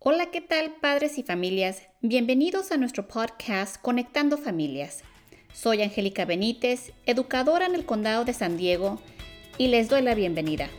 Hola, 0.00 0.30
¿qué 0.30 0.40
tal 0.40 0.76
padres 0.80 1.18
y 1.18 1.24
familias? 1.24 1.82
Bienvenidos 2.02 2.70
a 2.70 2.76
nuestro 2.76 3.08
podcast 3.08 3.82
Conectando 3.82 4.38
Familias. 4.38 5.02
Soy 5.52 5.82
Angélica 5.82 6.24
Benítez, 6.24 6.92
educadora 7.04 7.66
en 7.66 7.74
el 7.74 7.84
Condado 7.84 8.24
de 8.24 8.32
San 8.32 8.56
Diego, 8.56 9.00
y 9.58 9.66
les 9.66 9.88
doy 9.88 10.02
la 10.02 10.14
bienvenida. 10.14 10.70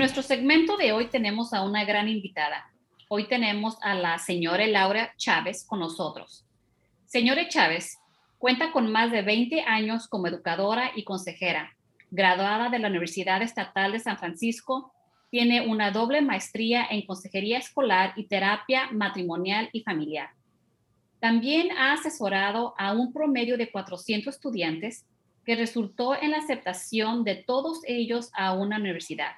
Nuestro 0.00 0.22
segmento 0.22 0.78
de 0.78 0.92
hoy 0.92 1.08
tenemos 1.08 1.52
a 1.52 1.60
una 1.62 1.84
gran 1.84 2.08
invitada. 2.08 2.72
Hoy 3.10 3.28
tenemos 3.28 3.76
a 3.82 3.94
la 3.94 4.18
señora 4.18 4.66
Laura 4.66 5.12
Chávez 5.18 5.66
con 5.66 5.78
nosotros. 5.78 6.46
Señora 7.04 7.46
Chávez 7.48 7.98
cuenta 8.38 8.72
con 8.72 8.90
más 8.90 9.12
de 9.12 9.20
20 9.20 9.60
años 9.60 10.08
como 10.08 10.26
educadora 10.26 10.92
y 10.96 11.04
consejera, 11.04 11.76
graduada 12.10 12.70
de 12.70 12.78
la 12.78 12.88
Universidad 12.88 13.42
Estatal 13.42 13.92
de 13.92 13.98
San 13.98 14.16
Francisco, 14.16 14.90
tiene 15.30 15.68
una 15.68 15.90
doble 15.90 16.22
maestría 16.22 16.86
en 16.90 17.04
consejería 17.04 17.58
escolar 17.58 18.14
y 18.16 18.24
terapia 18.24 18.88
matrimonial 18.92 19.68
y 19.70 19.82
familiar. 19.82 20.30
También 21.20 21.76
ha 21.76 21.92
asesorado 21.92 22.72
a 22.78 22.94
un 22.94 23.12
promedio 23.12 23.58
de 23.58 23.70
400 23.70 24.34
estudiantes 24.34 25.04
que 25.44 25.56
resultó 25.56 26.14
en 26.18 26.30
la 26.30 26.38
aceptación 26.38 27.22
de 27.22 27.34
todos 27.34 27.82
ellos 27.84 28.30
a 28.32 28.54
una 28.54 28.78
universidad 28.78 29.32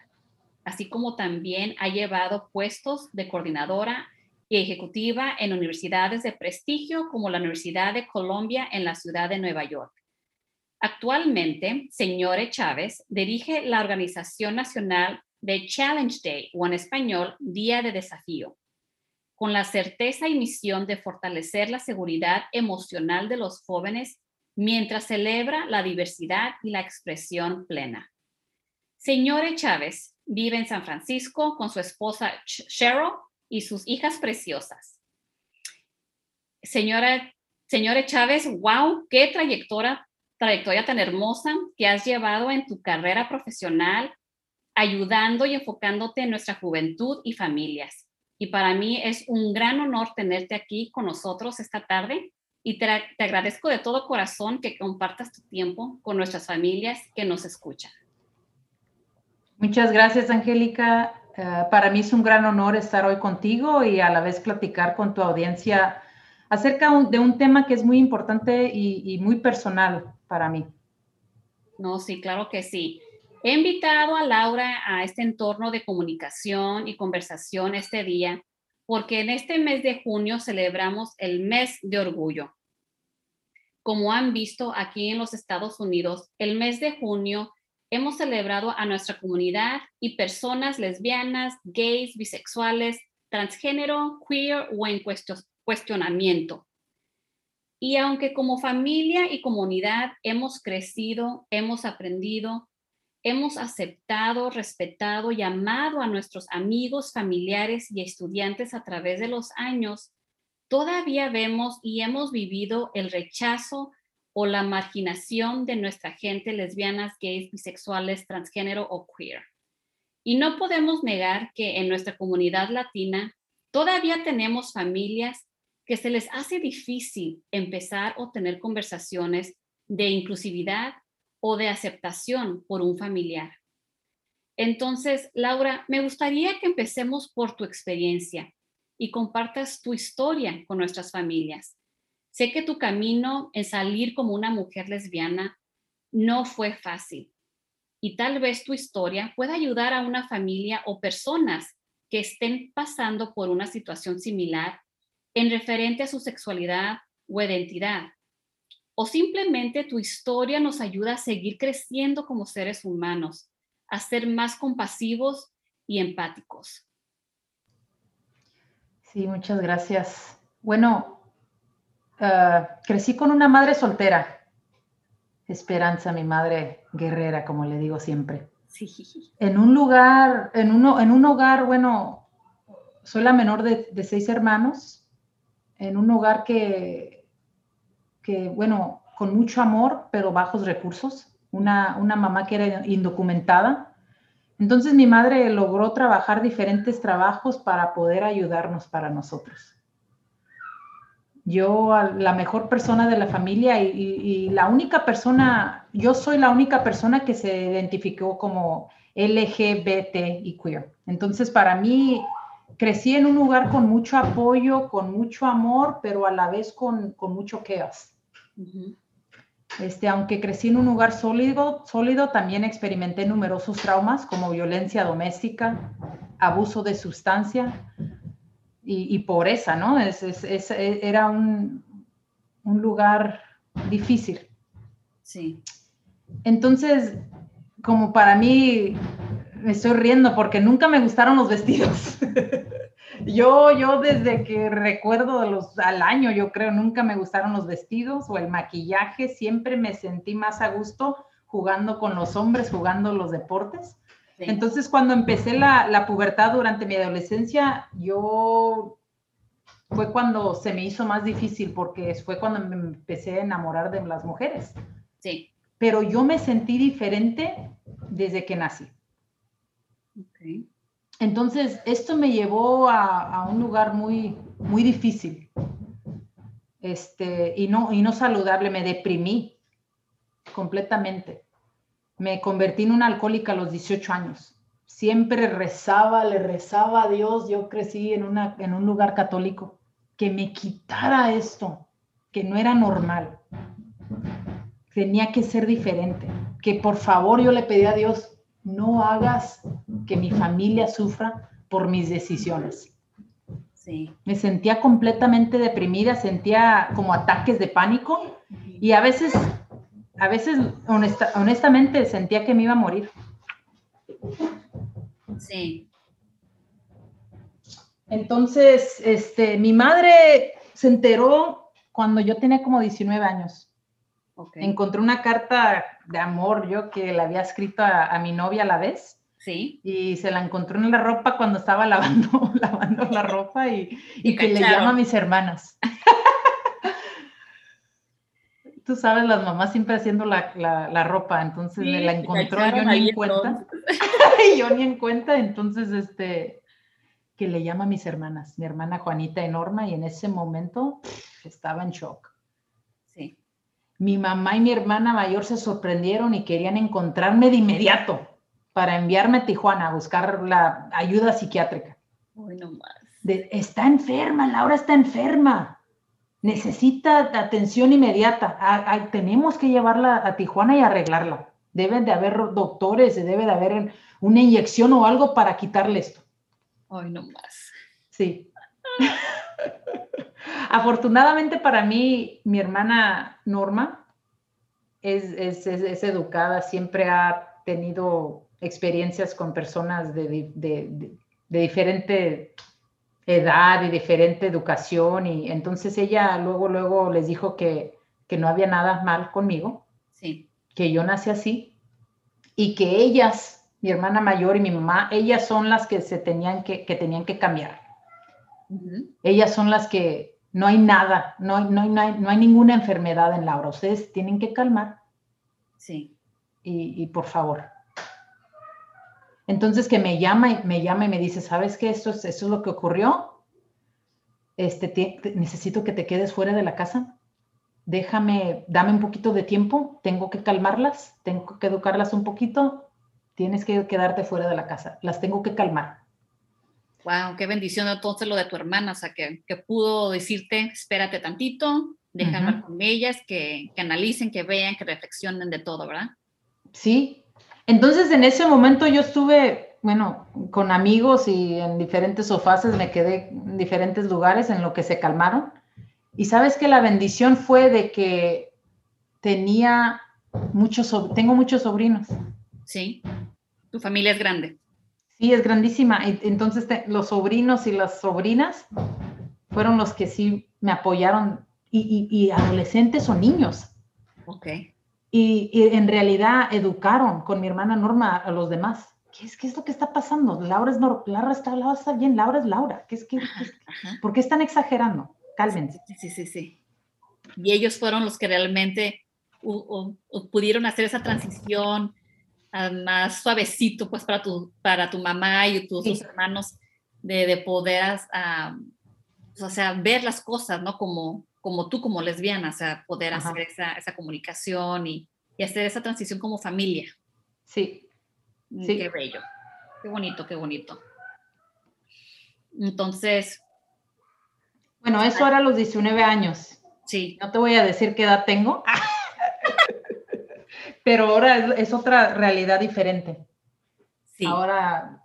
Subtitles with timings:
[0.64, 4.08] así como también ha llevado puestos de coordinadora
[4.48, 9.38] y ejecutiva en universidades de prestigio como la Universidad de Colombia en la ciudad de
[9.38, 9.92] Nueva York.
[10.80, 17.92] Actualmente, señore Chávez dirige la organización nacional de Challenge Day, o en español, Día de
[17.92, 18.56] Desafío,
[19.34, 24.20] con la certeza y misión de fortalecer la seguridad emocional de los jóvenes
[24.54, 28.10] mientras celebra la diversidad y la expresión plena.
[28.98, 33.12] Señore Chávez Vive en San Francisco con su esposa Cheryl
[33.48, 34.98] y sus hijas preciosas.
[36.62, 37.34] Señora,
[37.68, 44.14] señora Chávez, wow, qué trayectoria, trayectoria tan hermosa que has llevado en tu carrera profesional,
[44.74, 48.08] ayudando y enfocándote en nuestra juventud y familias.
[48.38, 52.32] Y para mí es un gran honor tenerte aquí con nosotros esta tarde
[52.64, 52.86] y te,
[53.18, 57.92] te agradezco de todo corazón que compartas tu tiempo con nuestras familias que nos escuchan.
[59.62, 61.14] Muchas gracias, Angélica.
[61.36, 64.96] Eh, para mí es un gran honor estar hoy contigo y a la vez platicar
[64.96, 66.02] con tu audiencia
[66.48, 70.66] acerca de un tema que es muy importante y, muy personal para mí.
[71.78, 73.00] No, sí, claro que sí.
[73.44, 78.42] He invitado a Laura a este entorno de comunicación y conversación este día
[78.84, 82.52] porque en este mes de junio celebramos el mes de orgullo.
[83.84, 87.52] Como han visto aquí en los Estados Unidos, el mes de junio
[87.92, 92.98] hemos celebrado a nuestra comunidad y personas lesbianas, gays, bisexuales,
[93.30, 95.02] transgénero, queer o en
[95.62, 96.66] cuestionamiento.
[97.78, 102.66] Y aunque como familia y comunidad hemos crecido, hemos aprendido,
[103.22, 109.50] hemos aceptado, respetado y amado a nuestros amigos, familiares y estudiantes a través de los
[109.56, 110.14] años,
[110.68, 113.92] todavía vemos y hemos vivido el rechazo
[114.34, 119.42] o la marginación de nuestra gente lesbianas, gays, bisexuales, transgénero o queer.
[120.24, 123.34] Y no podemos negar que en nuestra comunidad latina
[123.72, 125.46] todavía tenemos familias
[125.84, 129.56] que se les hace difícil empezar o tener conversaciones
[129.88, 130.94] de inclusividad
[131.40, 133.50] o de aceptación por un familiar.
[134.56, 138.52] Entonces, Laura, me gustaría que empecemos por tu experiencia
[138.98, 141.76] y compartas tu historia con nuestras familias.
[142.32, 145.58] Sé que tu camino en salir como una mujer lesbiana
[146.10, 147.30] no fue fácil
[148.00, 151.76] y tal vez tu historia pueda ayudar a una familia o personas
[152.10, 154.80] que estén pasando por una situación similar
[155.34, 156.98] en referente a su sexualidad
[157.28, 158.04] o identidad.
[158.94, 163.50] O simplemente tu historia nos ayuda a seguir creciendo como seres humanos,
[163.88, 165.52] a ser más compasivos
[165.86, 166.86] y empáticos.
[169.12, 170.40] Sí, muchas gracias.
[170.60, 171.21] Bueno,
[172.24, 174.38] Ah, crecí con una madre soltera.
[175.48, 178.48] Esperanza, mi madre guerrera, como le digo siempre.
[178.68, 179.32] Sí.
[179.40, 182.28] En un lugar, en, uno, en un hogar, bueno,
[183.02, 185.04] soy la menor de, seis hermanos,
[185.78, 187.26] en un hogar que,
[188.22, 191.28] que, bueno, con mucho amor, pero bajos recursos.
[191.50, 193.96] Una, una mamá que era indocumentada.
[194.60, 199.72] Entonces mi madre logró trabajar diferentes trabajos para poder ayudarnos para nosotros
[201.44, 206.84] yo la mejor persona de la familia y, la única persona, yo soy la única
[206.84, 210.94] persona que se identificó como LGBT y queer.
[211.06, 212.24] Entonces, para mí,
[212.76, 217.14] crecí en un lugar con mucho apoyo, con mucho amor, pero a la vez con,
[217.20, 218.14] mucho chaos.
[219.80, 225.92] este, aunque crecí en un lugar sólido, sólido, también experimenté numerosos traumas como violencia doméstica,
[226.38, 227.92] abuso de sustancia,
[228.84, 229.98] y, pobreza, ¿no?
[229.98, 230.22] Es,
[230.70, 231.84] era un,
[232.64, 233.40] lugar
[233.90, 234.40] difícil.
[235.22, 235.62] Sí.
[236.44, 237.16] Entonces,
[237.82, 238.96] como para mí,
[239.54, 242.18] me estoy riendo porque nunca me gustaron los vestidos.
[243.26, 248.26] yo, yo desde que recuerdo los, al año, yo creo, nunca me gustaron los vestidos
[248.28, 249.28] o el maquillaje.
[249.28, 253.96] Siempre me sentí más a gusto jugando con los hombres, jugando los deportes.
[254.48, 258.98] Entonces, cuando empecé la, la pubertad durante mi adolescencia, yo
[259.94, 264.04] fue cuando se me hizo más difícil porque fue cuando me empecé a enamorar de
[264.06, 264.74] las mujeres.
[265.20, 265.50] Sí.
[265.78, 267.70] Pero yo me sentí diferente
[268.08, 268.88] desde que nací.
[270.30, 270.68] Okay.
[271.18, 275.50] Entonces, esto me llevó a, un lugar muy, muy difícil
[276.80, 278.70] este, y, no, y no saludable.
[278.70, 279.58] Me deprimí
[280.54, 281.44] completamente.
[282.22, 284.56] Me convertí en una alcohólica a los 18 años.
[284.86, 287.48] Siempre rezaba, le rezaba a Dios.
[287.48, 289.80] Yo crecí en, una, en un lugar católico
[290.16, 291.88] que me quitara esto,
[292.30, 293.40] que no era normal.
[294.94, 296.28] Tenía que ser diferente.
[296.62, 299.60] Que por favor yo le pedí a Dios, no hagas
[300.06, 302.94] que mi familia sufra por mis decisiones.
[303.74, 304.14] Sí.
[304.24, 308.36] Me sentía completamente deprimida, sentía como ataques de pánico
[308.80, 309.32] y a veces,
[310.22, 310.56] a veces
[311.34, 313.10] honestamente sentía que me iba a morir.
[315.36, 315.90] Sí.
[318.06, 323.68] Entonces, este, mi madre se enteró cuando yo tenía como 19 años.
[324.36, 324.64] Okay.
[324.64, 328.78] Encontré una carta de amor yo que le había escrito a, mi novia a la
[328.78, 329.20] vez.
[329.38, 329.80] Sí.
[329.82, 334.36] Y se la encontró en la ropa cuando estaba lavando, lavando la ropa y, y,
[334.36, 335.80] que le llama a mis hermanas.
[338.84, 343.08] Tú sabes, las mamás siempre haciendo la, la, ropa, entonces me la encontró, yo ni
[343.08, 343.64] en cuenta.
[344.58, 346.62] yo ni en cuenta, entonces, este,
[347.36, 351.00] que le llama a mis hermanas, mi hermana Juanita y Norma, y en ese momento
[351.44, 352.32] estaba en shock.
[353.14, 353.38] Sí.
[353.98, 358.26] Mi mamá y mi hermana mayor se sorprendieron y querían encontrarme de inmediato
[358.72, 361.96] para enviarme a Tijuana a buscar la ayuda psiquiátrica.
[362.34, 362.96] Bueno, más.
[363.22, 365.81] está enferma, Laura está enferma.
[366.42, 368.58] Necesita atención inmediata.
[369.12, 371.48] tenemos que llevarla a Tijuana y arreglarla.
[371.72, 376.20] Deben de haber doctores, debe de haber una inyección o algo para quitarle esto.
[376.88, 377.72] Hoy no más.
[378.10, 378.52] Sí.
[380.68, 384.06] Afortunadamente para mí, mi hermana Norma
[385.00, 391.16] es, educada, siempre ha tenido experiencias con personas de,
[391.48, 392.54] diferente
[393.26, 398.66] edad y diferente educación y entonces ella luego, luego les dijo que, que no había
[398.66, 400.50] nada mal conmigo, sí.
[400.74, 401.78] que yo nací así
[402.56, 406.62] y que ellas mi hermana mayor y mi mamá, ellas son las que se tenían
[406.62, 407.80] que, que tenían que cambiar.
[409.22, 413.34] Ellas son las que no hay nada, no hay, no, hay, no hay ninguna enfermedad
[413.34, 413.68] en Laura.
[413.68, 415.00] Ustedes tienen que calmar.
[415.76, 416.16] Sí.
[416.62, 417.64] Y, por favor.
[419.46, 421.90] Entonces que me llama y me llama y me dice, ¿sabes qué?
[421.90, 423.42] Esto es, esto es lo que ocurrió.
[424.56, 427.18] Este, necesito que te quedes fuera de la casa.
[427.84, 430.00] Déjame, dame un poquito de tiempo.
[430.02, 432.88] Tengo que calmarlas, tengo que educarlas un poquito
[433.34, 435.98] tienes que quedarte fuera de la casa, las tengo que calmar.
[437.04, 441.18] Wow, qué bendición entonces lo de tu hermana, o sea, que, que pudo decirte, espérate
[441.18, 446.10] tantito, deja con ellas, que, que, analicen, que vean, que reflexionen de todo, ¿verdad?
[446.72, 447.21] Sí,
[447.66, 453.28] entonces en ese momento yo estuve, bueno, con amigos y en diferentes sofás, me quedé
[453.28, 455.52] en diferentes lugares en lo que se calmaron.
[456.16, 458.52] Y sabes que la bendición fue de que
[459.20, 460.00] tenía
[460.52, 462.08] muchos, tengo muchos sobrinos.
[462.64, 463.02] Sí.
[463.70, 464.58] Tu familia es grande.
[465.18, 466.00] Sí, es grandísima.
[466.04, 468.66] Entonces, los sobrinos y las sobrinas
[469.50, 473.70] fueron los que sí me apoyaron, y, adolescentes o niños.
[474.26, 474.46] Ok.
[475.14, 478.88] Y, en realidad educaron con mi hermana Norma a los demás.
[479.12, 480.40] ¿Qué es, qué es lo que está pasando?
[480.40, 482.86] Laura, es Laura, está, Laura está bien, Laura es Laura.
[482.88, 483.18] ¿Qué es, qué,
[484.00, 485.14] ¿Por qué están exagerando?
[485.36, 485.80] Cálmense.
[485.86, 486.64] Sí, sí, sí, sí.
[487.36, 489.02] Y ellos fueron los que realmente
[490.30, 491.94] pudieron hacer esa transición
[492.84, 496.54] más suavecito pues para tu, para tu mamá y tus, hermanos
[497.02, 498.00] de, de poder,
[499.32, 500.78] pues, o sea, ver las cosas, ¿no?
[500.78, 505.66] Como, como tú, como lesbiana, o sea, poder hacer esa, esa comunicación y, y, hacer
[505.66, 506.90] esa transición como familia.
[507.44, 507.90] Sí.
[508.48, 508.78] Mm, sí.
[508.78, 509.20] Qué bello.
[509.82, 510.80] Qué bonito, qué bonito.
[512.58, 513.42] Entonces.
[514.80, 516.62] Bueno, eso era a los 19 años.
[516.86, 517.18] Sí.
[517.20, 518.62] No te voy a decir qué edad tengo.
[520.84, 523.26] pero ahora es, otra realidad diferente.
[524.16, 524.26] Sí.
[524.26, 525.04] Ahora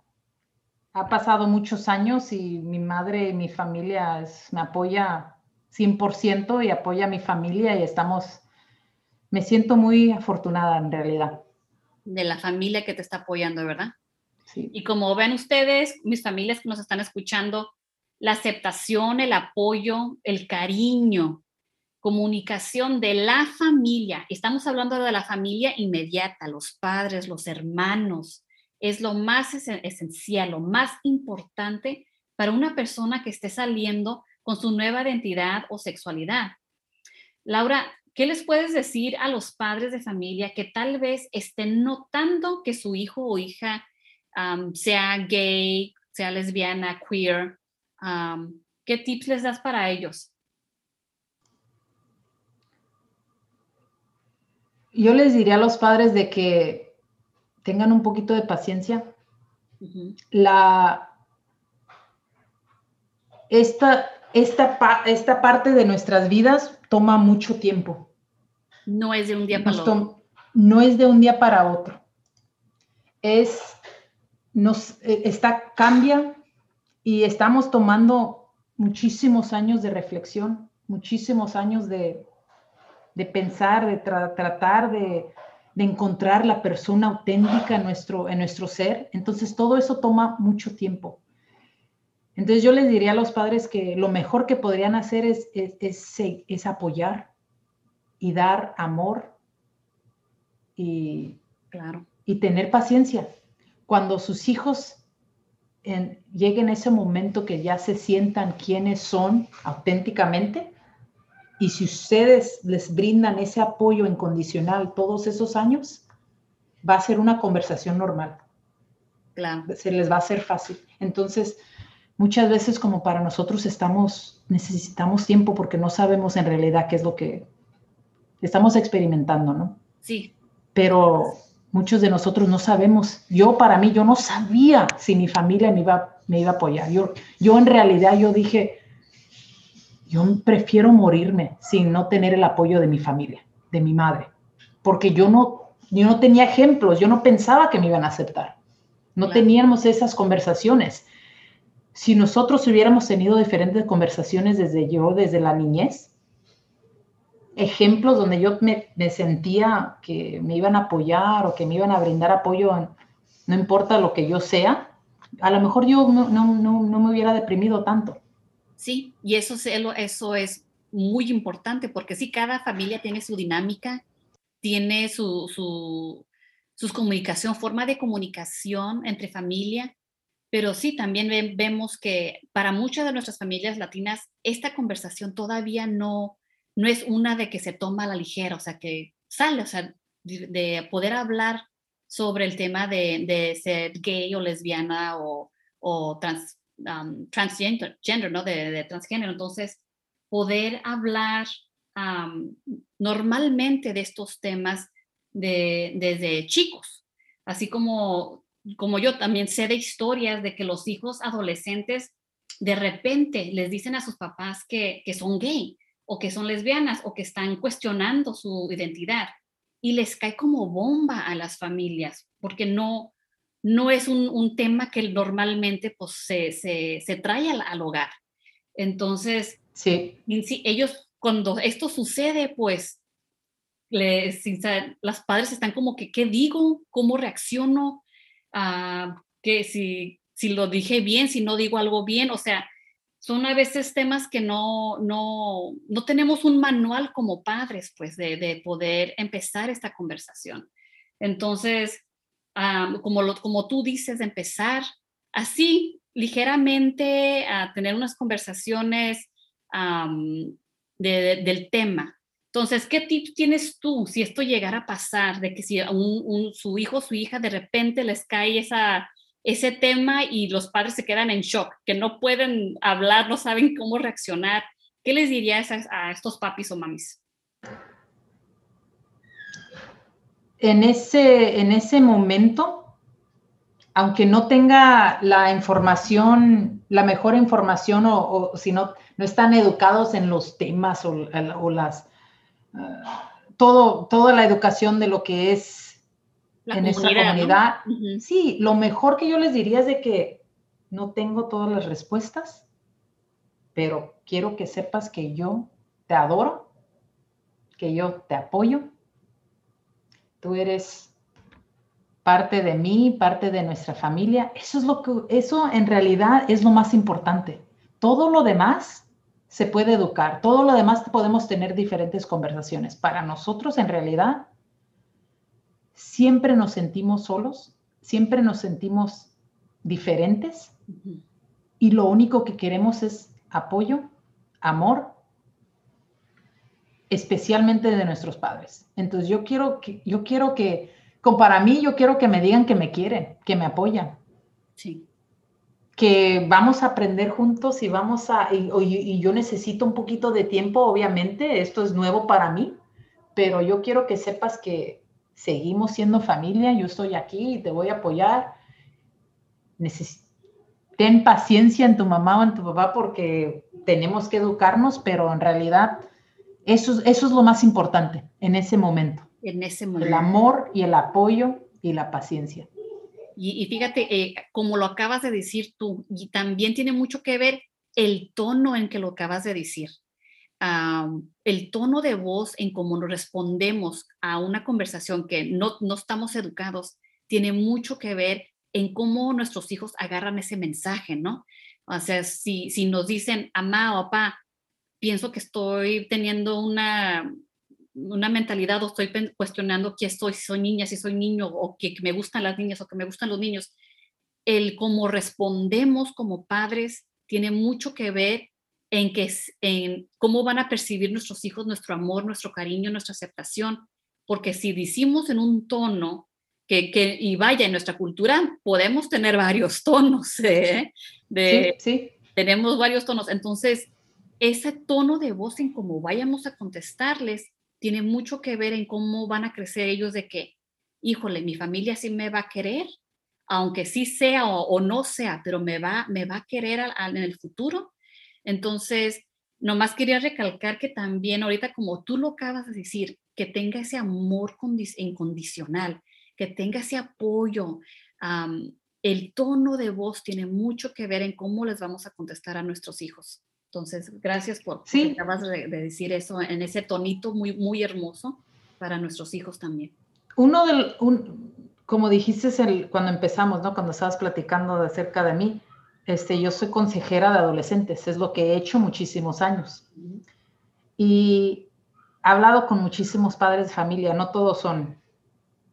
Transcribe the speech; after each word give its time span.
ha 0.92 1.08
pasado 1.08 1.48
muchos 1.48 1.88
años 1.88 2.32
y 2.32 2.58
mi 2.58 2.78
madre 2.78 3.30
y 3.30 3.32
mi 3.32 3.48
familia 3.48 4.24
me 4.52 4.60
apoya 4.60 5.34
100% 5.76 6.64
y 6.64 6.70
apoya 6.70 7.04
a 7.04 7.08
mi 7.08 7.18
familia 7.18 7.78
y 7.78 7.82
estamos 7.82 8.40
me 9.30 9.42
siento 9.42 9.76
muy 9.76 10.10
afortunada 10.10 10.78
en 10.78 10.90
realidad. 10.90 11.42
De 12.04 12.24
la 12.24 12.38
familia 12.38 12.84
que 12.84 12.94
te 12.94 13.02
está 13.02 13.18
apoyando, 13.18 13.64
¿verdad? 13.66 13.90
Sí. 14.46 14.70
Y 14.72 14.82
como 14.82 15.14
ven 15.14 15.32
ustedes, 15.32 16.00
mis 16.04 16.22
familias 16.22 16.60
que 16.60 16.68
nos 16.68 16.78
están 16.78 17.00
escuchando, 17.00 17.70
la 18.18 18.32
aceptación, 18.32 19.20
el 19.20 19.32
apoyo, 19.32 20.16
el 20.24 20.46
cariño, 20.46 21.44
comunicación 22.00 23.00
de 23.00 23.14
la 23.14 23.46
familia. 23.58 24.24
Estamos 24.28 24.66
hablando 24.66 24.98
de 24.98 25.12
la 25.12 25.22
familia 25.22 25.74
inmediata, 25.76 26.48
los 26.48 26.78
padres, 26.80 27.28
los 27.28 27.46
hermanos. 27.46 28.44
Es 28.80 29.00
lo 29.00 29.14
más 29.14 29.54
esencial, 29.54 30.52
lo 30.52 30.60
más 30.60 30.92
importante 31.02 32.06
para 32.36 32.52
una 32.52 32.74
persona 32.74 33.22
que 33.22 33.30
esté 33.30 33.50
saliendo 33.50 34.24
con 34.48 34.56
su 34.56 34.70
nueva 34.70 35.02
identidad 35.02 35.64
o 35.68 35.76
sexualidad. 35.76 36.52
Laura, 37.44 37.84
¿qué 38.14 38.24
les 38.24 38.42
puedes 38.44 38.72
decir 38.72 39.14
a 39.18 39.28
los 39.28 39.52
padres 39.52 39.92
de 39.92 40.00
familia 40.00 40.54
que 40.54 40.64
tal 40.64 40.98
vez 40.98 41.28
estén 41.32 41.84
notando 41.84 42.62
que 42.64 42.72
su 42.72 42.94
hijo 42.94 43.26
o 43.26 43.36
hija 43.36 43.86
sea 44.72 45.18
gay, 45.18 45.94
sea 46.12 46.30
lesbiana, 46.30 46.98
queer? 46.98 47.58
¿Qué 48.86 48.96
tips 48.96 49.28
les 49.28 49.42
das 49.42 49.60
para 49.60 49.90
ellos? 49.90 50.32
Yo 54.94 55.12
les 55.12 55.34
diría 55.34 55.56
a 55.56 55.58
los 55.58 55.76
padres 55.76 56.14
de 56.14 56.30
que 56.30 56.96
tengan 57.64 57.92
un 57.92 58.02
poquito 58.02 58.32
de 58.32 58.46
paciencia. 58.46 59.04
La, 60.30 61.12
esta, 63.50 64.10
esta, 64.34 64.78
esta 65.06 65.40
parte 65.40 65.72
de 65.72 65.84
nuestras 65.84 66.28
vidas 66.28 66.78
toma 66.88 67.16
mucho 67.16 67.58
tiempo. 67.58 68.10
No 68.86 69.12
es 69.14 69.28
de 69.28 69.36
un 69.36 69.46
día 69.46 69.62
para 69.62 69.82
otro. 69.82 70.22
No 70.54 70.80
es 70.80 70.98
de 70.98 71.06
un 71.06 71.20
día 71.20 71.38
para 71.38 71.70
otro. 71.70 72.00
Es, 73.22 73.76
nos, 74.52 75.02
e, 75.02 75.22
está, 75.28 75.74
cambia 75.74 76.34
y 77.02 77.24
estamos 77.24 77.70
tomando 77.70 78.52
muchísimos 78.76 79.52
años 79.52 79.82
de 79.82 79.90
reflexión, 79.90 80.70
muchísimos 80.86 81.56
años 81.56 81.88
de, 81.88 82.26
de 83.14 83.26
pensar, 83.26 83.86
de 83.86 83.98
tratar 83.98 84.90
de, 84.90 85.26
de, 85.74 85.84
encontrar 85.84 86.46
la 86.46 86.62
persona 86.62 87.08
auténtica 87.08 87.76
en 87.76 87.84
nuestro, 87.84 88.28
en 88.28 88.38
nuestro 88.38 88.66
ser. 88.66 89.10
Entonces 89.12 89.54
todo 89.56 89.76
eso 89.76 89.98
toma 89.98 90.36
mucho 90.38 90.74
tiempo. 90.74 91.20
Entonces 92.38 92.62
yo 92.62 92.70
les 92.70 92.88
diría 92.88 93.10
a 93.10 93.16
los 93.16 93.32
padres 93.32 93.66
que 93.66 93.96
lo 93.96 94.08
mejor 94.08 94.46
que 94.46 94.54
podrían 94.54 94.94
hacer 94.94 95.26
es, 95.26 95.48
es, 95.52 96.66
apoyar 96.66 97.32
y 98.20 98.32
dar 98.32 98.76
amor 98.78 99.36
y, 100.76 101.40
claro. 101.68 102.06
y 102.24 102.36
tener 102.36 102.70
paciencia. 102.70 103.28
Cuando 103.86 104.20
sus 104.20 104.48
hijos 104.48 105.04
lleguen 106.32 106.68
a 106.68 106.74
ese 106.74 106.92
momento 106.92 107.44
que 107.44 107.60
ya 107.60 107.76
se 107.76 107.96
sientan 107.96 108.52
quienes 108.52 109.00
son 109.00 109.48
auténticamente, 109.64 110.72
y 111.58 111.70
si 111.70 111.86
ustedes 111.86 112.60
les 112.62 112.94
brindan 112.94 113.40
ese 113.40 113.60
apoyo 113.60 114.06
incondicional 114.06 114.94
todos 114.94 115.26
esos 115.26 115.56
años, 115.56 116.06
va 116.88 116.94
a 116.94 117.00
ser 117.00 117.18
una 117.18 117.40
conversación 117.40 117.98
normal. 117.98 118.38
Claro. 119.34 119.64
Se 119.74 119.90
les 119.90 120.08
va 120.08 120.16
a 120.16 120.18
hacer 120.18 120.40
fácil. 120.40 120.78
Entonces, 121.00 121.58
muchas 122.18 122.50
veces 122.50 122.78
como 122.78 123.02
para 123.02 123.20
nosotros 123.20 123.64
estamos, 123.64 124.42
necesitamos 124.48 125.24
tiempo 125.24 125.54
porque 125.54 125.78
no 125.78 125.88
sabemos 125.88 126.36
en 126.36 126.44
realidad 126.44 126.88
qué 126.88 126.96
es 126.96 127.02
lo 127.02 127.14
que 127.14 127.46
estamos 128.42 128.76
experimentando, 128.76 129.54
¿no? 129.54 129.76
Sí. 130.00 130.34
Pero 130.74 131.34
muchos 131.72 132.00
de 132.00 132.10
nosotros 132.10 132.48
no 132.48 132.58
sabemos. 132.58 133.24
Yo 133.30 133.56
para 133.56 133.78
mí, 133.78 133.92
yo 133.92 134.04
no 134.04 134.16
sabía 134.16 134.86
si 134.98 135.14
mi 135.14 135.28
familia 135.28 135.70
me 135.70 135.80
iba, 135.80 136.18
me 136.26 136.40
iba 136.40 136.50
a 136.50 136.54
apoyar. 136.54 136.90
Yo, 136.90 137.14
yo 137.38 137.56
en 137.56 137.66
realidad, 137.66 138.18
yo 138.18 138.32
dije, 138.32 138.80
yo 140.08 140.24
prefiero 140.44 140.92
morirme 140.92 141.56
sin 141.60 141.92
no 141.92 142.08
tener 142.08 142.34
el 142.34 142.44
apoyo 142.44 142.80
de 142.80 142.88
mi 142.88 142.98
familia, 142.98 143.42
de 143.70 143.80
mi 143.80 143.94
madre, 143.94 144.28
porque 144.82 145.12
yo 145.12 145.28
no, 145.28 145.74
yo 145.90 146.06
no 146.06 146.18
tenía 146.18 146.44
ejemplos, 146.44 146.98
yo 146.98 147.06
no 147.06 147.22
pensaba 147.22 147.70
que 147.70 147.78
me 147.78 147.86
iban 147.86 148.04
a 148.04 148.08
aceptar. 148.08 148.56
No 149.14 149.30
teníamos 149.30 149.84
esas 149.84 150.14
conversaciones 150.14 151.04
si 151.98 152.14
nosotros 152.14 152.64
hubiéramos 152.68 153.08
tenido 153.08 153.36
diferentes 153.36 153.84
conversaciones 153.84 154.56
desde 154.56 154.88
yo, 154.88 155.14
desde 155.14 155.40
la 155.40 155.52
niñez, 155.52 156.12
ejemplos 157.56 158.16
donde 158.16 158.40
yo 158.40 158.56
me, 158.60 158.86
sentía 159.10 159.96
que 160.00 160.40
me 160.40 160.56
iban 160.56 160.76
a 160.76 160.84
apoyar 160.84 161.44
o 161.44 161.56
que 161.56 161.66
me 161.66 161.74
iban 161.74 161.90
a 161.90 161.98
brindar 161.98 162.30
apoyo, 162.30 162.94
no 163.48 163.54
importa 163.56 163.98
lo 163.98 164.12
que 164.12 164.28
yo 164.28 164.38
sea, 164.38 164.96
a 165.40 165.50
lo 165.50 165.60
mejor 165.60 165.86
yo 165.86 166.06
no, 166.06 166.46
me 167.00 167.10
hubiera 167.10 167.34
deprimido 167.34 167.82
tanto. 167.82 168.20
Sí, 168.76 169.12
y 169.24 169.34
eso, 169.34 169.56
eso 169.96 170.36
es 170.36 170.64
muy 170.92 171.32
importante 171.32 171.88
porque 171.88 172.14
sí, 172.14 172.30
cada 172.30 172.60
familia 172.60 173.02
tiene 173.02 173.20
su 173.20 173.34
dinámica, 173.34 174.04
tiene 174.60 175.08
su, 175.08 175.50
su, 175.52 176.24
su 176.76 176.92
comunicación, 176.92 177.56
forma 177.56 177.86
de 177.86 177.98
comunicación 177.98 179.04
entre 179.04 179.26
familia 179.26 179.96
pero 180.50 180.72
sí, 180.74 180.96
también 180.96 181.56
vemos 181.56 181.98
que 181.98 182.40
para 182.52 182.72
muchas 182.72 183.04
de 183.04 183.12
nuestras 183.12 183.38
familias 183.38 183.76
latinas, 183.76 184.30
esta 184.42 184.74
conversación 184.74 185.34
todavía 185.34 185.86
no, 185.86 186.38
no 186.74 186.88
es 186.88 187.04
una 187.06 187.36
de 187.36 187.50
que 187.50 187.58
se 187.58 187.72
toma 187.72 188.04
a 188.04 188.08
la 188.08 188.16
ligera, 188.16 188.56
o 188.56 188.60
sea, 188.60 188.78
que 188.78 189.12
sale, 189.28 189.62
o 189.62 189.66
sea, 189.66 189.94
de, 190.22 190.88
poder 190.90 191.12
hablar 191.12 191.62
sobre 192.06 192.46
el 192.46 192.56
tema 192.56 192.86
de, 192.86 193.60
ser 193.62 193.92
gay 194.00 194.34
o 194.34 194.40
lesbiana 194.40 195.18
o, 195.18 195.52
o 195.80 196.18
trans, 196.18 196.58
transgender, 197.30 197.98
¿no? 198.30 198.42
De, 198.42 198.84
transgénero. 198.88 199.32
Entonces, 199.32 199.80
poder 200.28 200.80
hablar 200.84 201.46
normalmente 202.98 203.92
de 203.92 204.00
estos 204.00 204.40
temas 204.40 204.88
desde 205.32 206.46
chicos, 206.46 207.04
así 207.44 207.68
como 207.68 208.44
como 208.76 208.98
yo 208.98 209.18
también 209.18 209.48
sé 209.48 209.68
de 209.68 209.74
historias 209.74 210.42
de 210.42 210.54
que 210.54 210.64
los 210.64 210.86
hijos 210.88 211.20
adolescentes 211.22 212.12
de 212.60 212.74
repente 212.74 213.50
les 213.52 213.70
dicen 213.70 213.94
a 213.94 214.00
sus 214.00 214.16
papás 214.16 214.64
que, 214.68 215.02
son 215.18 215.38
gay 215.38 215.78
o 216.06 216.18
que 216.18 216.30
son 216.30 216.46
lesbianas 216.46 217.00
o 217.04 217.14
que 217.14 217.22
están 217.22 217.56
cuestionando 217.56 218.34
su 218.34 218.68
identidad 218.70 219.28
y 219.80 219.92
les 219.92 220.16
cae 220.16 220.36
como 220.36 220.68
bomba 220.68 221.20
a 221.20 221.34
las 221.34 221.58
familias 221.58 222.28
porque 222.40 222.66
no, 222.66 223.14
no 223.62 223.90
es 223.90 224.08
un, 224.08 224.56
tema 224.56 224.90
que 224.90 225.02
normalmente 225.08 225.94
pues, 225.96 226.12
se, 226.26 227.20
trae 227.22 227.50
al, 227.50 227.82
hogar. 227.82 228.10
Entonces, 228.74 229.60
sí. 229.72 230.22
ellos, 230.26 231.08
cuando 231.18 231.58
esto 231.58 231.88
sucede, 231.88 232.48
pues 232.56 233.00
les, 233.90 234.42
las 235.00 235.22
padres 235.24 235.52
están 235.52 235.72
como 235.72 235.96
que, 235.96 236.10
¿qué 236.10 236.26
digo? 236.26 236.82
¿Cómo 236.90 237.16
reacciono? 237.16 238.02
Que 238.52 239.64
si, 239.64 240.20
si 240.34 240.50
lo 240.50 240.66
dije 240.68 241.00
bien, 241.00 241.28
si 241.28 241.40
no 241.40 241.56
digo 241.56 241.78
algo 241.78 242.04
bien, 242.04 242.30
o 242.30 242.38
sea, 242.38 242.68
son 243.20 243.46
a 243.46 243.54
veces 243.54 243.94
temas 243.94 244.28
que 244.28 244.40
no, 244.40 244.98
no, 244.98 245.72
no 245.88 246.04
tenemos 246.04 246.44
un 246.44 246.60
manual 246.60 247.12
como 247.12 247.42
padres, 247.42 247.92
pues, 247.96 248.16
de, 248.16 248.36
de 248.36 248.62
poder 248.64 249.14
empezar 249.16 249.70
esta 249.70 249.92
conversación. 249.92 250.68
Entonces, 251.20 252.04
como, 253.02 253.22
lo, 253.22 253.34
como 253.36 253.68
tú 253.68 253.82
dices, 253.82 254.20
empezar 254.20 254.82
así, 255.32 256.00
ligeramente, 256.14 257.46
a 257.46 257.72
tener 257.74 257.94
unas 257.94 258.16
conversaciones 258.16 259.28
del 260.98 261.68
tema. 261.70 262.17
Entonces, 262.52 262.86
¿qué 262.86 263.02
tips 263.02 263.34
tienes 263.34 263.78
tú 263.78 264.06
si 264.06 264.22
esto 264.22 264.40
llegara 264.40 264.78
a 264.78 264.86
pasar, 264.86 265.38
de 265.40 265.54
que 265.54 265.62
si 265.62 265.80
un, 265.82 266.52
su 266.54 266.78
hijo 266.78 266.96
o 266.96 267.00
su 267.02 267.14
hija 267.14 267.38
de 267.38 267.50
repente 267.50 268.04
les 268.04 268.26
cae 268.26 268.58
esa, 268.58 269.10
ese 269.44 269.70
tema 269.70 270.24
y 270.24 270.48
los 270.48 270.68
padres 270.68 270.94
se 270.94 271.04
quedan 271.04 271.30
en 271.30 271.42
shock, 271.42 271.74
que 271.84 271.92
no 271.92 272.18
pueden 272.18 272.76
hablar, 272.80 273.28
no 273.28 273.36
saben 273.36 273.76
cómo 273.76 273.98
reaccionar? 273.98 274.64
¿Qué 275.04 275.12
les 275.12 275.28
dirías 275.28 275.70
a, 275.70 276.10
estos 276.10 276.38
papis 276.38 276.70
o 276.70 276.76
mamis? 276.76 277.22
En 280.58 280.84
ese, 280.84 281.60
en 281.60 281.70
ese 281.70 282.00
momento, 282.00 282.96
aunque 283.92 284.24
no 284.24 284.48
tenga 284.48 285.18
la 285.20 285.52
información, 285.52 286.82
la 286.88 287.04
mejor 287.04 287.34
información 287.34 288.04
o, 288.06 288.52
si 288.54 288.72
no, 288.72 288.94
no 289.18 289.24
están 289.24 289.52
educados 289.52 290.14
en 290.14 290.30
los 290.30 290.56
temas 290.56 291.04
o, 291.04 291.28
o 291.60 291.70
las 291.70 292.08
todo, 293.56 294.06
toda 294.06 294.32
la 294.32 294.44
educación 294.44 295.00
de 295.00 295.08
lo 295.08 295.22
que 295.22 295.52
es 295.52 296.02
en 296.66 296.86
esta 296.86 297.08
comunidad. 297.08 297.74
Sí, 298.20 298.58
lo 298.60 298.74
mejor 298.74 299.16
que 299.16 299.28
yo 299.28 299.38
les 299.38 299.54
diría 299.54 299.80
es 299.80 299.86
de 299.86 300.00
que 300.00 300.42
no 300.90 301.10
tengo 301.12 301.48
todas 301.48 301.70
las 301.70 301.86
respuestas, 301.86 302.66
pero 303.74 304.14
quiero 304.26 304.56
que 304.56 304.66
sepas 304.66 305.10
que 305.10 305.34
yo 305.34 305.68
te 306.06 306.14
adoro, 306.14 306.72
que 307.76 307.94
yo 307.94 308.22
te 308.28 308.34
apoyo 308.34 308.82
tú 310.40 310.54
eres 310.54 311.14
parte 312.22 312.62
de 312.62 312.74
mí, 312.74 313.16
parte 313.18 313.50
de 313.50 313.62
nuestra 313.62 313.94
familia. 313.94 314.52
Eso 314.54 314.78
es 314.78 314.84
lo 314.84 315.02
que, 315.02 315.12
eso 315.28 315.70
en 315.72 315.86
realidad 315.86 316.44
es 316.48 316.62
lo 316.62 316.70
más 316.70 316.94
importante. 316.94 317.62
Todo 317.98 318.30
lo 318.30 318.42
demás 318.42 319.07
se 319.48 319.66
puede 319.66 319.94
educar, 319.94 320.40
todo 320.40 320.62
lo 320.62 320.74
demás 320.74 321.02
podemos 321.10 321.48
tener 321.48 321.74
diferentes 321.74 322.26
conversaciones. 322.26 322.96
Para 322.96 323.22
nosotros 323.22 323.78
en 323.78 323.88
realidad 323.88 324.46
siempre 325.94 326.54
nos 326.54 326.72
sentimos 326.72 327.24
solos, 327.24 327.74
siempre 328.02 328.42
nos 328.42 328.60
sentimos 328.60 329.32
diferentes 329.82 330.72
y 331.78 331.90
lo 331.90 332.06
único 332.06 332.44
que 332.44 332.56
queremos 332.56 333.02
es 333.02 333.34
apoyo, 333.50 334.10
amor, 334.60 335.14
especialmente 337.10 337.90
de 337.90 338.04
nuestros 338.04 338.36
padres. 338.36 338.86
Entonces 338.96 339.28
yo 339.28 339.44
quiero 339.44 339.80
que, 339.80 340.02
yo 340.04 340.24
quiero 340.24 340.54
que, 340.54 340.92
para 341.38 341.60
mí, 341.60 341.80
yo 341.82 341.96
quiero 341.96 342.18
que 342.18 342.28
me 342.28 342.40
digan 342.40 342.64
que 342.66 342.74
me 342.74 342.90
quieren, 342.90 343.38
que 343.44 343.56
me 343.56 343.64
apoyan. 343.64 344.18
Sí. 344.74 345.07
Que 345.98 346.46
vamos 346.48 346.82
a 346.82 346.86
aprender 346.86 347.28
juntos 347.28 347.82
y 347.82 347.88
vamos 347.88 348.30
a, 348.30 348.48
y, 348.54 348.70
y 348.82 349.20
yo 349.20 349.32
necesito 349.34 349.84
un 349.84 349.92
poquito 349.92 350.30
de 350.30 350.44
tiempo, 350.44 350.80
obviamente, 350.80 351.60
esto 351.60 351.82
es 351.82 351.92
nuevo 351.92 352.26
para 352.26 352.50
mí, 352.50 352.74
pero 353.34 353.60
yo 353.60 353.82
quiero 353.82 354.06
que 354.06 354.16
sepas 354.16 354.58
que 354.58 355.04
seguimos 355.38 355.92
siendo 355.92 356.20
familia, 356.20 356.72
yo 356.72 356.86
estoy 356.86 357.14
aquí 357.14 357.54
y 357.54 357.62
te 357.62 357.70
voy 357.70 357.88
a 357.88 357.94
apoyar. 357.94 358.54
ten 360.96 361.22
paciencia 361.22 361.86
en 361.86 361.96
tu 361.96 362.04
mamá 362.04 362.40
o 362.40 362.42
en 362.42 362.54
tu 362.54 362.64
papá 362.64 362.92
porque 362.92 363.64
tenemos 363.86 364.28
que 364.28 364.38
educarnos, 364.38 364.98
pero 364.98 365.32
en 365.32 365.40
realidad 365.40 366.00
eso, 366.66 367.00
eso 367.04 367.26
es 367.26 367.32
lo 367.32 367.44
más 367.44 367.62
importante 367.62 368.24
en 368.40 368.56
ese 368.56 368.76
momento. 368.76 369.22
En 369.42 369.62
ese 369.62 369.86
momento. 369.86 370.08
El 370.08 370.14
amor 370.14 370.70
y 370.74 370.82
el 370.82 370.92
apoyo 370.92 371.60
y 371.80 371.92
la 371.92 372.10
paciencia. 372.10 372.68
Y, 373.40 373.64
fíjate, 373.66 374.14
eh, 374.14 374.34
como 374.50 374.76
lo 374.76 374.84
acabas 374.84 375.22
de 375.22 375.30
decir 375.30 375.74
tú, 375.78 376.04
y 376.10 376.28
también 376.28 376.74
tiene 376.74 376.90
mucho 376.90 377.22
que 377.22 377.38
ver 377.38 377.62
el 377.94 378.32
tono 378.34 378.74
en 378.74 378.88
que 378.88 378.98
lo 378.98 379.08
acabas 379.08 379.44
de 379.44 379.54
decir. 379.54 379.90
el 381.44 381.70
tono 381.70 382.00
de 382.00 382.16
voz 382.16 382.54
en 382.58 382.72
cómo 382.72 382.98
nos 382.98 383.08
respondemos 383.08 384.08
a 384.20 384.40
una 384.40 384.64
conversación 384.64 385.28
que 385.28 385.44
no, 385.44 385.76
no 385.80 385.94
estamos 385.94 386.34
educados, 386.34 386.98
tiene 387.28 387.52
mucho 387.52 387.96
que 387.98 388.16
ver 388.16 388.48
en 388.72 388.92
cómo 388.92 389.32
nuestros 389.32 389.70
hijos 389.70 389.92
agarran 389.98 390.38
ese 390.38 390.56
mensaje, 390.56 391.14
¿no? 391.14 391.44
O 391.86 392.00
sea, 392.00 392.24
si, 392.24 392.70
si 392.70 392.86
nos 392.86 393.06
dicen, 393.06 393.50
mamá 393.54 394.00
o 394.00 394.04
papá, 394.04 394.40
pienso 394.98 395.30
que 395.30 395.38
estoy 395.38 396.08
teniendo 396.08 396.60
una, 396.60 397.32
una 398.06 398.28
mentalidad 398.28 398.82
o 398.82 398.88
estoy 398.88 399.10
cuestionando 399.36 399.94
quién 399.94 400.10
soy, 400.10 400.32
si 400.32 400.42
soy 400.42 400.60
niña, 400.60 400.86
si 400.86 400.96
soy 400.96 401.14
niño, 401.14 401.48
o 401.48 401.76
que, 401.78 401.94
me 402.02 402.12
gustan 402.12 402.44
las 402.44 402.58
niñas 402.58 402.80
o 402.80 402.86
que 402.86 402.96
me 402.96 403.04
gustan 403.04 403.28
los 403.28 403.38
niños. 403.38 403.74
El 404.44 404.76
cómo 404.76 405.08
respondemos 405.08 406.12
como 406.12 406.46
padres 406.46 407.06
tiene 407.26 407.50
mucho 407.50 407.94
que 407.94 408.10
ver 408.10 408.48
en, 408.90 409.12
que, 409.12 409.32
en 409.60 410.08
cómo 410.16 410.44
van 410.44 410.58
a 410.58 410.68
percibir 410.68 411.12
nuestros 411.12 411.44
hijos 411.44 411.66
nuestro 411.66 411.94
amor, 411.94 412.24
nuestro 412.24 412.52
cariño, 412.52 412.90
nuestra 412.90 413.12
aceptación. 413.12 413.80
Porque 414.26 414.54
si 414.54 414.72
decimos 414.72 415.28
en 415.30 415.38
un 415.38 415.66
tono 415.66 416.28
que, 416.66 416.90
que 416.90 417.16
y 417.18 417.36
vaya, 417.36 417.66
en 417.66 417.72
nuestra 417.72 417.96
cultura 417.96 418.58
podemos 418.62 419.08
tener 419.08 419.36
varios 419.36 419.82
tonos, 419.84 420.38
¿eh? 420.40 420.92
De, 421.28 421.76
sí, 421.78 422.10
Tenemos 422.34 422.78
varios 422.78 423.04
tonos. 423.04 423.28
Entonces, 423.28 423.90
ese 424.40 424.72
tono 424.72 425.18
de 425.18 425.32
voz 425.32 425.58
en 425.60 425.72
cómo 425.72 426.00
vayamos 426.00 426.46
a 426.46 426.56
contestarles 426.56 427.50
tiene 427.78 428.02
mucho 428.02 428.40
que 428.40 428.56
ver 428.56 428.72
en 428.72 428.86
cómo 428.86 429.26
van 429.26 429.44
a 429.44 429.52
crecer 429.52 429.88
ellos 429.88 430.12
de 430.12 430.28
que, 430.28 430.54
híjole, 431.00 431.42
mi 431.42 431.54
familia 431.54 431.96
sí 431.96 432.10
me 432.10 432.30
va 432.30 432.40
a 432.40 432.48
querer, 432.48 432.86
aunque 433.46 433.84
sí 433.84 434.04
sea 434.04 434.46
o, 434.46 434.80
no 434.80 435.04
sea, 435.04 435.40
pero 435.44 435.60
me 435.60 435.78
va, 435.78 436.06
me 436.08 436.24
va 436.24 436.36
a 436.36 436.46
querer 436.46 436.80
en 436.98 437.16
el 437.16 437.36
futuro. 437.36 437.92
Entonces, 438.44 439.22
nomás 439.58 439.94
quería 439.94 440.20
recalcar 440.20 440.78
que 440.78 440.88
también 440.88 441.42
ahorita, 441.42 441.72
como 441.72 442.04
tú 442.04 442.16
lo 442.16 442.28
acabas 442.30 442.66
de 442.66 442.72
decir, 442.72 443.18
que 443.34 443.46
tenga 443.46 443.80
ese 443.80 443.96
amor 443.96 444.56
incondicional, 444.96 446.02
que 446.36 446.48
tenga 446.48 446.80
ese 446.80 446.96
apoyo. 446.96 447.80
el 449.02 449.32
tono 449.32 449.76
de 449.76 449.90
voz 449.90 450.22
tiene 450.24 450.44
mucho 450.44 450.92
que 450.92 451.06
ver 451.06 451.22
en 451.22 451.36
cómo 451.36 451.64
les 451.64 451.78
vamos 451.80 452.06
a 452.06 452.10
contestar 452.10 452.56
a 452.56 452.62
nuestros 452.62 453.00
hijos. 453.00 453.42
Entonces, 453.70 454.10
gracias 454.22 454.60
por 454.60 454.82
sí. 454.86 455.12
acabas 455.12 455.42
de, 455.42 455.68
decir 455.68 456.12
eso 456.12 456.40
en 456.40 456.62
ese 456.62 456.80
tonito 456.80 457.34
muy, 457.34 457.54
muy 457.54 457.82
hermoso 457.82 458.38
para 458.78 458.98
nuestros 458.98 459.34
hijos 459.34 459.58
también. 459.58 459.92
Uno 460.36 460.64
del, 460.66 460.94
un, 461.00 461.52
como 461.84 462.08
dijiste 462.08 462.48
el, 462.62 462.88
cuando 462.88 463.10
empezamos, 463.10 463.62
¿no? 463.62 463.74
Cuando 463.74 463.92
estabas 463.92 464.16
platicando 464.16 464.78
de 464.78 464.86
acerca 464.86 465.22
de 465.22 465.34
mí, 465.34 465.60
este, 466.06 466.40
yo 466.40 466.50
soy 466.50 466.70
consejera 466.70 467.30
de 467.32 467.40
adolescentes, 467.40 468.08
es 468.08 468.16
lo 468.16 468.32
que 468.32 468.52
he 468.52 468.56
hecho 468.56 468.78
muchísimos 468.78 469.42
años. 469.42 469.86
Y 470.96 471.68
he 472.24 472.28
hablado 472.28 472.66
con 472.66 472.80
muchísimos 472.80 473.36
padres 473.36 473.68
de 473.68 473.74
familia, 473.74 474.14
no 474.14 474.30
todos 474.30 474.60
son 474.62 474.96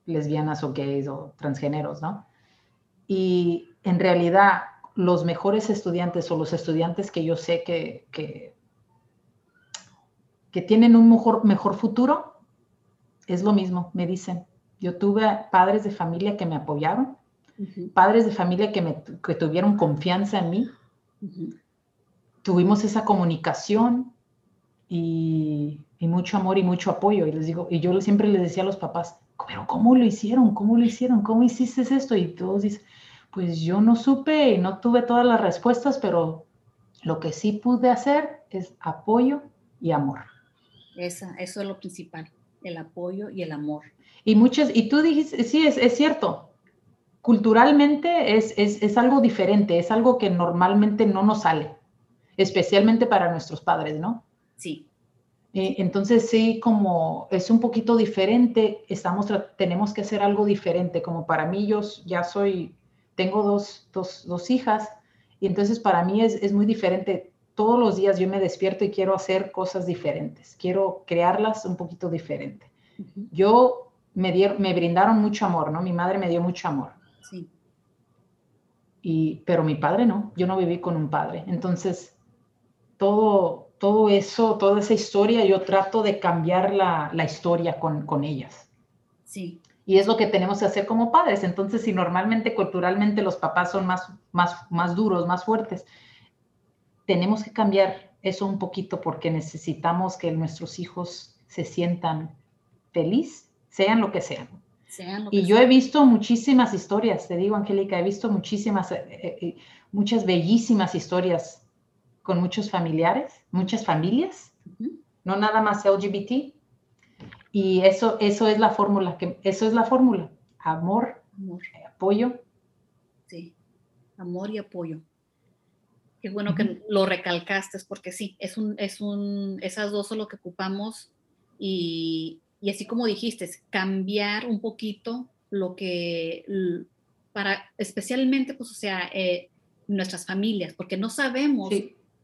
lesbianas 0.06 0.64
o 0.64 0.74
gays 0.74 1.08
o 1.08 1.34
transgéneros, 1.38 2.02
¿no? 2.02 2.28
Y 3.08 3.70
en 3.84 4.00
realidad 4.00 4.64
los 4.96 5.26
mejores 5.26 5.70
estudiantes 5.70 6.32
o 6.32 6.38
los 6.38 6.54
estudiantes 6.54 7.12
que 7.12 7.24
yo 7.24 7.36
sé 7.36 7.64
que, 7.64 8.08
que, 8.12 8.56
tienen 10.68 10.96
un 10.96 11.10
mejor, 11.10 11.44
mejor 11.44 11.76
futuro, 11.76 12.40
es 13.28 13.44
lo 13.44 13.52
mismo, 13.52 13.92
me 13.94 14.08
dicen. 14.08 14.46
Yo 14.80 14.98
tuve 14.98 15.28
padres 15.52 15.84
de 15.84 15.92
familia 15.92 16.38
que 16.38 16.46
me 16.46 16.56
apoyaron, 16.56 17.18
padres 17.94 18.26
de 18.26 18.32
familia 18.32 18.72
que, 18.72 18.82
me, 18.82 18.94
tuvieron 19.38 19.76
confianza 19.76 20.40
en 20.40 20.50
mí. 20.50 20.70
Tuvimos 22.42 22.86
esa 22.86 23.04
comunicación 23.04 24.14
y, 24.88 25.82
y, 26.00 26.08
mucho 26.08 26.38
amor 26.38 26.58
y 26.58 26.64
mucho 26.64 26.90
apoyo. 26.90 27.28
Y 27.28 27.34
les 27.34 27.48
digo, 27.48 27.68
y 27.70 27.82
yo 27.82 28.00
siempre 28.00 28.30
les 28.30 28.42
decía 28.42 28.64
a 28.64 28.66
los 28.66 28.78
papás, 28.78 29.18
pero 29.46 29.68
¿cómo 29.68 29.94
lo 29.96 30.06
hicieron? 30.06 30.54
¿Cómo 30.54 30.78
lo 30.78 30.86
hicieron? 30.86 31.22
¿Cómo 31.22 31.44
hiciste 31.44 31.82
esto? 31.82 32.16
Y 32.16 32.28
todos 32.28 32.62
dicen, 32.62 32.82
pues 33.36 33.60
yo 33.60 33.82
no 33.82 33.98
supe 33.98 34.52
y 34.52 34.58
no 34.58 34.80
tuve 34.80 35.02
todas 35.02 35.26
las 35.26 35.42
respuestas, 35.42 36.00
pero 36.00 36.46
lo 37.04 37.20
que 37.20 37.34
sí 37.34 37.52
pude 37.52 37.90
hacer 37.90 38.44
es 38.50 38.74
apoyo 38.80 39.42
y 39.82 39.92
amor. 39.92 40.22
Esa, 40.96 41.36
eso 41.36 41.60
es 41.60 41.68
lo 41.68 41.78
principal, 41.78 42.32
el 42.64 42.78
apoyo 42.78 43.30
y 43.30 43.44
el 43.44 43.52
amor. 43.52 43.84
Y 44.24 44.36
muchas, 44.36 44.72
y 44.74 44.88
tú 44.88 45.02
dijiste, 45.02 45.44
sí, 45.44 45.68
es, 45.68 45.78
es 45.78 45.98
cierto, 45.98 46.50
culturalmente 47.22 48.38
es, 48.38 48.54
es, 48.58 48.82
es, 48.82 48.98
algo 48.98 49.20
diferente, 49.20 49.80
es 49.80 49.92
algo 49.92 50.18
que 50.18 50.30
normalmente 50.30 51.06
no 51.06 51.22
nos 51.22 51.42
sale, 51.42 51.76
especialmente 52.38 53.06
para 53.06 53.32
nuestros 53.32 53.60
padres, 53.60 54.00
¿no? 54.00 54.24
Sí. 54.56 54.88
Eh, 55.54 55.76
entonces 55.80 56.30
sí, 56.30 56.62
como 56.62 57.28
es 57.32 57.50
un 57.50 57.60
poquito 57.60 57.98
diferente, 57.98 58.86
estamos, 58.88 59.28
tenemos 59.58 59.94
que 59.94 60.02
hacer 60.02 60.22
algo 60.22 60.46
diferente, 60.46 61.02
como 61.02 61.26
para 61.28 61.46
mí 61.46 61.68
yo 61.68 61.82
ya 62.06 62.24
soy 62.24 62.74
tengo 63.16 63.44
dos, 63.44 63.88
dos, 63.92 64.26
dos 64.28 64.50
hijas 64.52 64.90
y 65.40 65.48
entonces 65.48 65.80
para 65.80 66.04
mí 66.04 66.22
es, 66.22 66.36
es, 66.36 66.54
muy 66.54 66.66
diferente. 66.66 67.32
Todos 67.56 67.80
los 67.80 67.96
días 67.96 68.20
yo 68.20 68.28
me 68.28 68.40
despierto 68.40 68.84
y 68.84 68.92
quiero 68.92 69.16
hacer 69.16 69.52
cosas 69.52 69.86
diferentes, 69.86 70.56
quiero 70.60 71.04
crearlas 71.08 71.66
un 71.66 71.78
poquito 71.78 72.10
diferente. 72.10 72.70
Yo 73.32 73.92
me, 74.14 74.32
dieron, 74.32 74.62
me 74.62 74.74
brindaron 74.74 75.22
mucho 75.22 75.46
amor, 75.46 75.72
¿no? 75.72 75.82
Mi 75.82 75.94
madre 75.94 76.18
me 76.18 76.30
dio 76.30 76.42
mucho 76.42 76.68
amor. 76.68 76.94
Sí. 77.30 77.50
Y, 79.02 79.44
pero 79.46 79.64
mi 79.64 79.76
padre 79.76 80.06
no, 80.06 80.32
yo 80.36 80.48
no 80.48 80.58
viví 80.58 80.80
con 80.80 80.96
un 80.96 81.10
padre. 81.10 81.44
Entonces, 81.48 82.18
todo, 82.98 83.70
todo 83.78 84.10
eso, 84.10 84.58
toda 84.58 84.80
esa 84.80 84.94
historia, 84.94 85.46
yo 85.46 85.62
trato 85.62 86.02
de 86.04 86.20
cambiar 86.20 86.74
la, 86.74 87.12
la 87.14 87.26
historia 87.26 87.80
con, 87.80 88.06
con 88.06 88.24
ellas. 88.24 88.70
Sí. 89.24 89.62
Y 89.86 89.98
es 89.98 90.08
lo 90.08 90.18
que 90.18 90.28
tenemos 90.28 90.60
que 90.60 90.66
hacer 90.66 90.86
como 90.86 91.12
padres. 91.12 91.44
Entonces, 91.44 91.84
si 91.84 91.94
normalmente 91.94 92.56
culturalmente 92.56 93.22
los 93.22 93.36
papás 93.36 93.72
son 93.72 93.86
más, 93.86 94.12
más, 94.32 94.66
más 94.72 94.96
duros, 94.96 95.28
más 95.28 95.46
fuertes, 95.46 95.86
tenemos 97.06 97.44
que 97.44 97.52
cambiar 97.52 98.16
eso 98.22 98.48
un 98.48 98.58
poquito 98.58 99.02
porque 99.02 99.30
necesitamos 99.30 100.18
que 100.18 100.32
nuestros 100.32 100.80
hijos 100.80 101.40
se 101.48 101.64
sientan 101.64 102.36
feliz, 102.92 103.52
sean 103.70 104.02
lo 104.02 104.12
que 104.12 104.22
sean. 104.22 104.48
y 105.32 105.46
yo 105.46 105.58
he 105.58 105.66
visto 105.66 106.06
muchísimas 106.06 106.74
historias, 106.74 107.28
te 107.28 107.38
digo, 107.38 107.56
Angélica, 107.56 108.00
he 108.00 108.04
visto 108.04 108.30
muchísimas, 108.32 108.92
eh, 108.92 109.06
eh, 109.10 109.38
eh, 109.42 109.56
muchas 109.92 110.26
bellísimas 110.26 110.96
historias 110.96 111.68
con 112.24 112.40
muchos 112.40 112.72
familiares, 112.72 113.34
muchas 113.52 113.86
familias, 113.86 114.54
no 115.24 115.36
nada 115.36 115.62
más 115.62 115.86
LGBT, 115.86 116.55
y 117.56 117.86
eso, 117.86 118.18
eso 118.20 118.50
es 118.50 118.60
la 118.60 118.72
fórmula, 118.72 119.18
que, 119.18 119.40
eso 119.44 119.66
es 119.66 119.72
la 119.72 119.86
fórmula. 119.86 120.30
Amor, 120.60 121.24
apoyo. 121.88 122.44
Sí, 123.28 123.56
amor 124.18 124.50
y 124.50 124.58
apoyo. 124.58 125.00
Qué 126.22 126.32
bueno 126.32 126.54
que 126.54 126.82
lo 126.90 127.06
recalcaste, 127.06 127.78
porque 127.88 128.12
sí, 128.12 128.36
es 128.40 128.58
un, 128.58 128.76
es 128.78 129.00
un, 129.00 129.60
esas 129.62 129.94
dos 129.94 130.10
son 130.10 130.18
lo 130.18 130.28
que 130.28 130.36
ocupamos 130.36 131.12
y, 131.58 132.42
y 132.60 132.72
así 132.72 132.86
como 132.86 133.06
dijiste, 133.06 133.50
cambiar 133.70 134.48
un 134.48 134.60
poquito 134.60 135.30
lo 135.50 135.78
que, 135.78 136.44
para 137.32 137.72
especialmente, 137.78 138.54
pues, 138.54 138.70
o 138.70 138.74
sea, 138.74 139.10
eh, 139.14 139.50
nuestras 139.88 140.26
familias, 140.26 140.74
porque 140.74 140.98
no 140.98 141.10
sabemos 141.10 141.74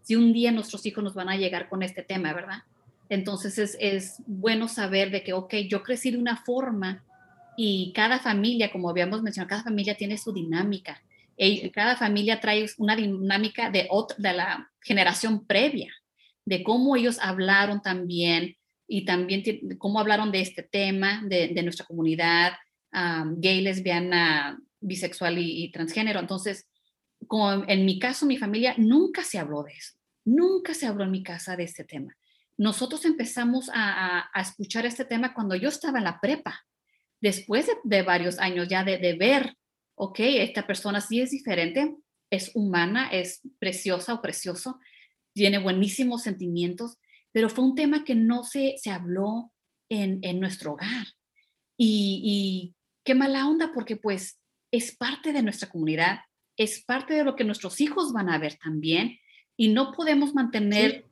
si 0.01 0.15
un 0.17 0.33
día 0.33 0.51
nuestros 0.51 0.85
hijos 0.85 1.01
nos 1.01 1.13
van 1.13 1.29
a 1.29 1.37
llegar 1.37 1.69
con 1.69 1.83
este 1.83 2.03
tema, 2.03 2.33
¿verdad? 2.33 2.63
Entonces 3.11 3.57
es, 3.57 3.77
es 3.79 4.15
bueno 4.25 4.69
saber 4.69 5.11
de 5.11 5.21
que, 5.21 5.33
ok, 5.33 5.53
yo 5.69 5.83
crecí 5.83 6.11
de 6.11 6.17
una 6.17 6.37
forma 6.37 7.03
y 7.57 7.91
cada 7.93 8.19
familia, 8.19 8.71
como 8.71 8.89
habíamos 8.89 9.21
mencionado, 9.21 9.49
cada 9.49 9.63
familia 9.63 9.95
tiene 9.95 10.17
su 10.17 10.31
dinámica. 10.33 11.03
Cada 11.73 11.97
familia 11.97 12.39
trae 12.39 12.65
una 12.77 12.95
dinámica 12.95 13.69
de, 13.69 13.87
otra, 13.89 14.15
de 14.17 14.33
la 14.33 14.71
generación 14.81 15.45
previa, 15.45 15.91
de 16.45 16.63
cómo 16.63 16.95
ellos 16.95 17.19
hablaron 17.21 17.81
también 17.81 18.55
y 18.87 19.03
también 19.03 19.43
cómo 19.77 19.99
hablaron 19.99 20.31
de 20.31 20.41
este 20.41 20.63
tema, 20.63 21.21
de, 21.27 21.49
de 21.49 21.63
nuestra 21.63 21.85
comunidad 21.85 22.53
gay, 23.37 23.61
lesbiana, 23.61 24.57
bisexual 24.79 25.37
y, 25.37 25.69
transgénero. 25.71 26.19
Entonces, 26.19 26.65
como 27.27 27.65
en 27.67 27.85
mi 27.85 27.99
caso, 27.99 28.25
mi 28.25 28.37
familia 28.37 28.73
nunca 28.77 29.23
se 29.23 29.37
habló 29.37 29.63
de 29.63 29.73
eso. 29.73 29.95
Nunca 30.23 30.73
se 30.73 30.87
habló 30.87 31.03
en 31.03 31.11
mi 31.11 31.23
casa 31.23 31.57
de 31.57 31.63
este 31.63 31.83
tema. 31.83 32.15
Nosotros 32.57 33.05
empezamos 33.05 33.69
a, 33.73 34.29
escuchar 34.35 34.85
este 34.85 35.05
tema 35.05 35.33
cuando 35.33 35.55
yo 35.55 35.69
estaba 35.69 35.97
en 35.97 36.05
la 36.05 36.19
prepa, 36.19 36.65
después 37.19 37.67
de, 37.83 38.01
varios 38.03 38.39
años 38.39 38.67
ya 38.67 38.83
de, 38.83 38.97
de, 38.97 39.13
ver, 39.13 39.55
ok, 39.95 40.19
esta 40.19 40.65
persona 40.65 41.01
sí 41.01 41.21
es 41.21 41.31
diferente, 41.31 41.95
es 42.31 42.51
humana, 42.55 43.09
es 43.11 43.41
preciosa 43.59 44.13
o 44.13 44.21
precioso, 44.21 44.79
tiene 45.33 45.59
buenísimos 45.59 46.23
sentimientos, 46.23 46.97
pero 47.31 47.49
fue 47.49 47.63
un 47.63 47.75
tema 47.75 48.03
que 48.03 48.15
no 48.15 48.43
se, 48.43 48.75
se 48.77 48.89
habló 48.89 49.51
en, 49.89 50.19
en 50.21 50.39
nuestro 50.39 50.73
hogar. 50.73 51.07
Y, 51.77 52.21
y, 52.23 52.75
qué 53.03 53.15
mala 53.15 53.47
onda, 53.47 53.71
porque 53.73 53.95
pues 53.95 54.39
es 54.71 54.95
parte 54.95 55.33
de 55.33 55.41
nuestra 55.41 55.69
comunidad, 55.69 56.19
es 56.57 56.83
parte 56.83 57.13
de 57.13 57.23
lo 57.23 57.35
que 57.35 57.43
nuestros 57.43 57.81
hijos 57.81 58.13
van 58.13 58.29
a 58.29 58.37
ver 58.37 58.57
también, 58.57 59.17
y 59.57 59.69
no 59.69 59.91
podemos 59.91 60.33
mantener 60.33 61.05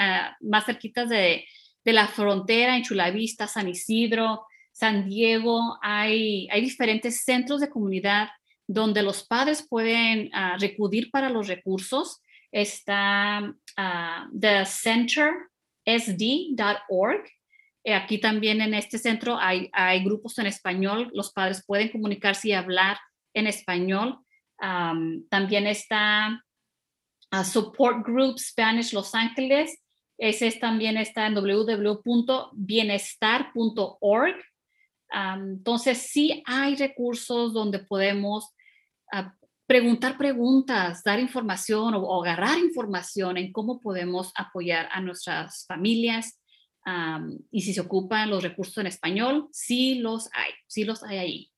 más 0.40 0.66
cerquitas 0.66 1.08
de, 1.08 1.44
de, 1.84 1.92
la 1.92 2.06
frontera, 2.06 2.76
en 2.76 2.82
Chulavista, 2.82 3.46
San 3.46 3.68
Isidro, 3.68 4.44
San 4.72 5.08
Diego. 5.08 5.78
Hay, 5.82 6.48
hay 6.50 6.60
diferentes 6.60 7.24
centros 7.24 7.60
de 7.60 7.70
comunidad 7.70 8.28
donde 8.68 9.02
los 9.02 9.26
padres 9.26 9.66
pueden 9.68 10.28
uh, 10.28 10.56
recudir 10.60 11.10
para 11.10 11.28
los 11.30 11.48
recursos. 11.48 12.22
Está 12.52 13.52
uh, 13.78 14.38
thecentersd.org. 14.38 17.24
Eh, 17.84 17.94
aquí 17.94 18.18
también 18.18 18.60
en 18.60 18.74
este 18.74 18.98
centro 18.98 19.38
hay, 19.40 19.70
grupos 20.04 20.38
en 20.38 20.46
español. 20.46 21.10
Los 21.14 21.32
padres 21.32 21.64
pueden 21.66 21.88
comunicarse 21.88 22.48
y 22.48 22.52
hablar 22.52 22.98
en 23.32 23.46
español. 23.46 24.18
También 24.58 25.66
está 25.66 26.44
uh, 27.32 27.44
Support 27.44 28.06
Group 28.06 28.38
Spanish 28.38 28.92
Los 28.92 29.14
Ángeles. 29.14 29.80
Ese 30.18 30.48
es, 30.48 30.60
también 30.60 30.98
está 30.98 31.26
en 31.26 31.36
www.bienestar.org. 31.36 34.36
entonces, 35.10 36.10
sí 36.10 36.42
hay 36.44 36.74
recursos 36.74 37.54
donde 37.54 37.78
podemos 37.78 38.52
ah, 39.12 39.34
preguntar 39.66 40.16
preguntas, 40.16 41.02
dar 41.04 41.20
información 41.20 41.94
o, 41.94 42.22
agarrar 42.22 42.58
información 42.58 43.36
en 43.36 43.52
cómo 43.52 43.80
podemos 43.80 44.32
apoyar 44.34 44.88
a 44.92 45.00
nuestras 45.00 45.66
familias. 45.66 46.40
y 47.50 47.60
si 47.60 47.74
se 47.74 47.82
ocupan 47.82 48.30
los 48.30 48.42
recursos 48.42 48.78
en 48.78 48.86
español, 48.86 49.48
sí 49.52 49.96
los 49.96 50.30
hay, 50.32 50.52
sí 50.66 50.84
los 50.84 51.02
hay 51.02 51.18
ahí. 51.18 51.50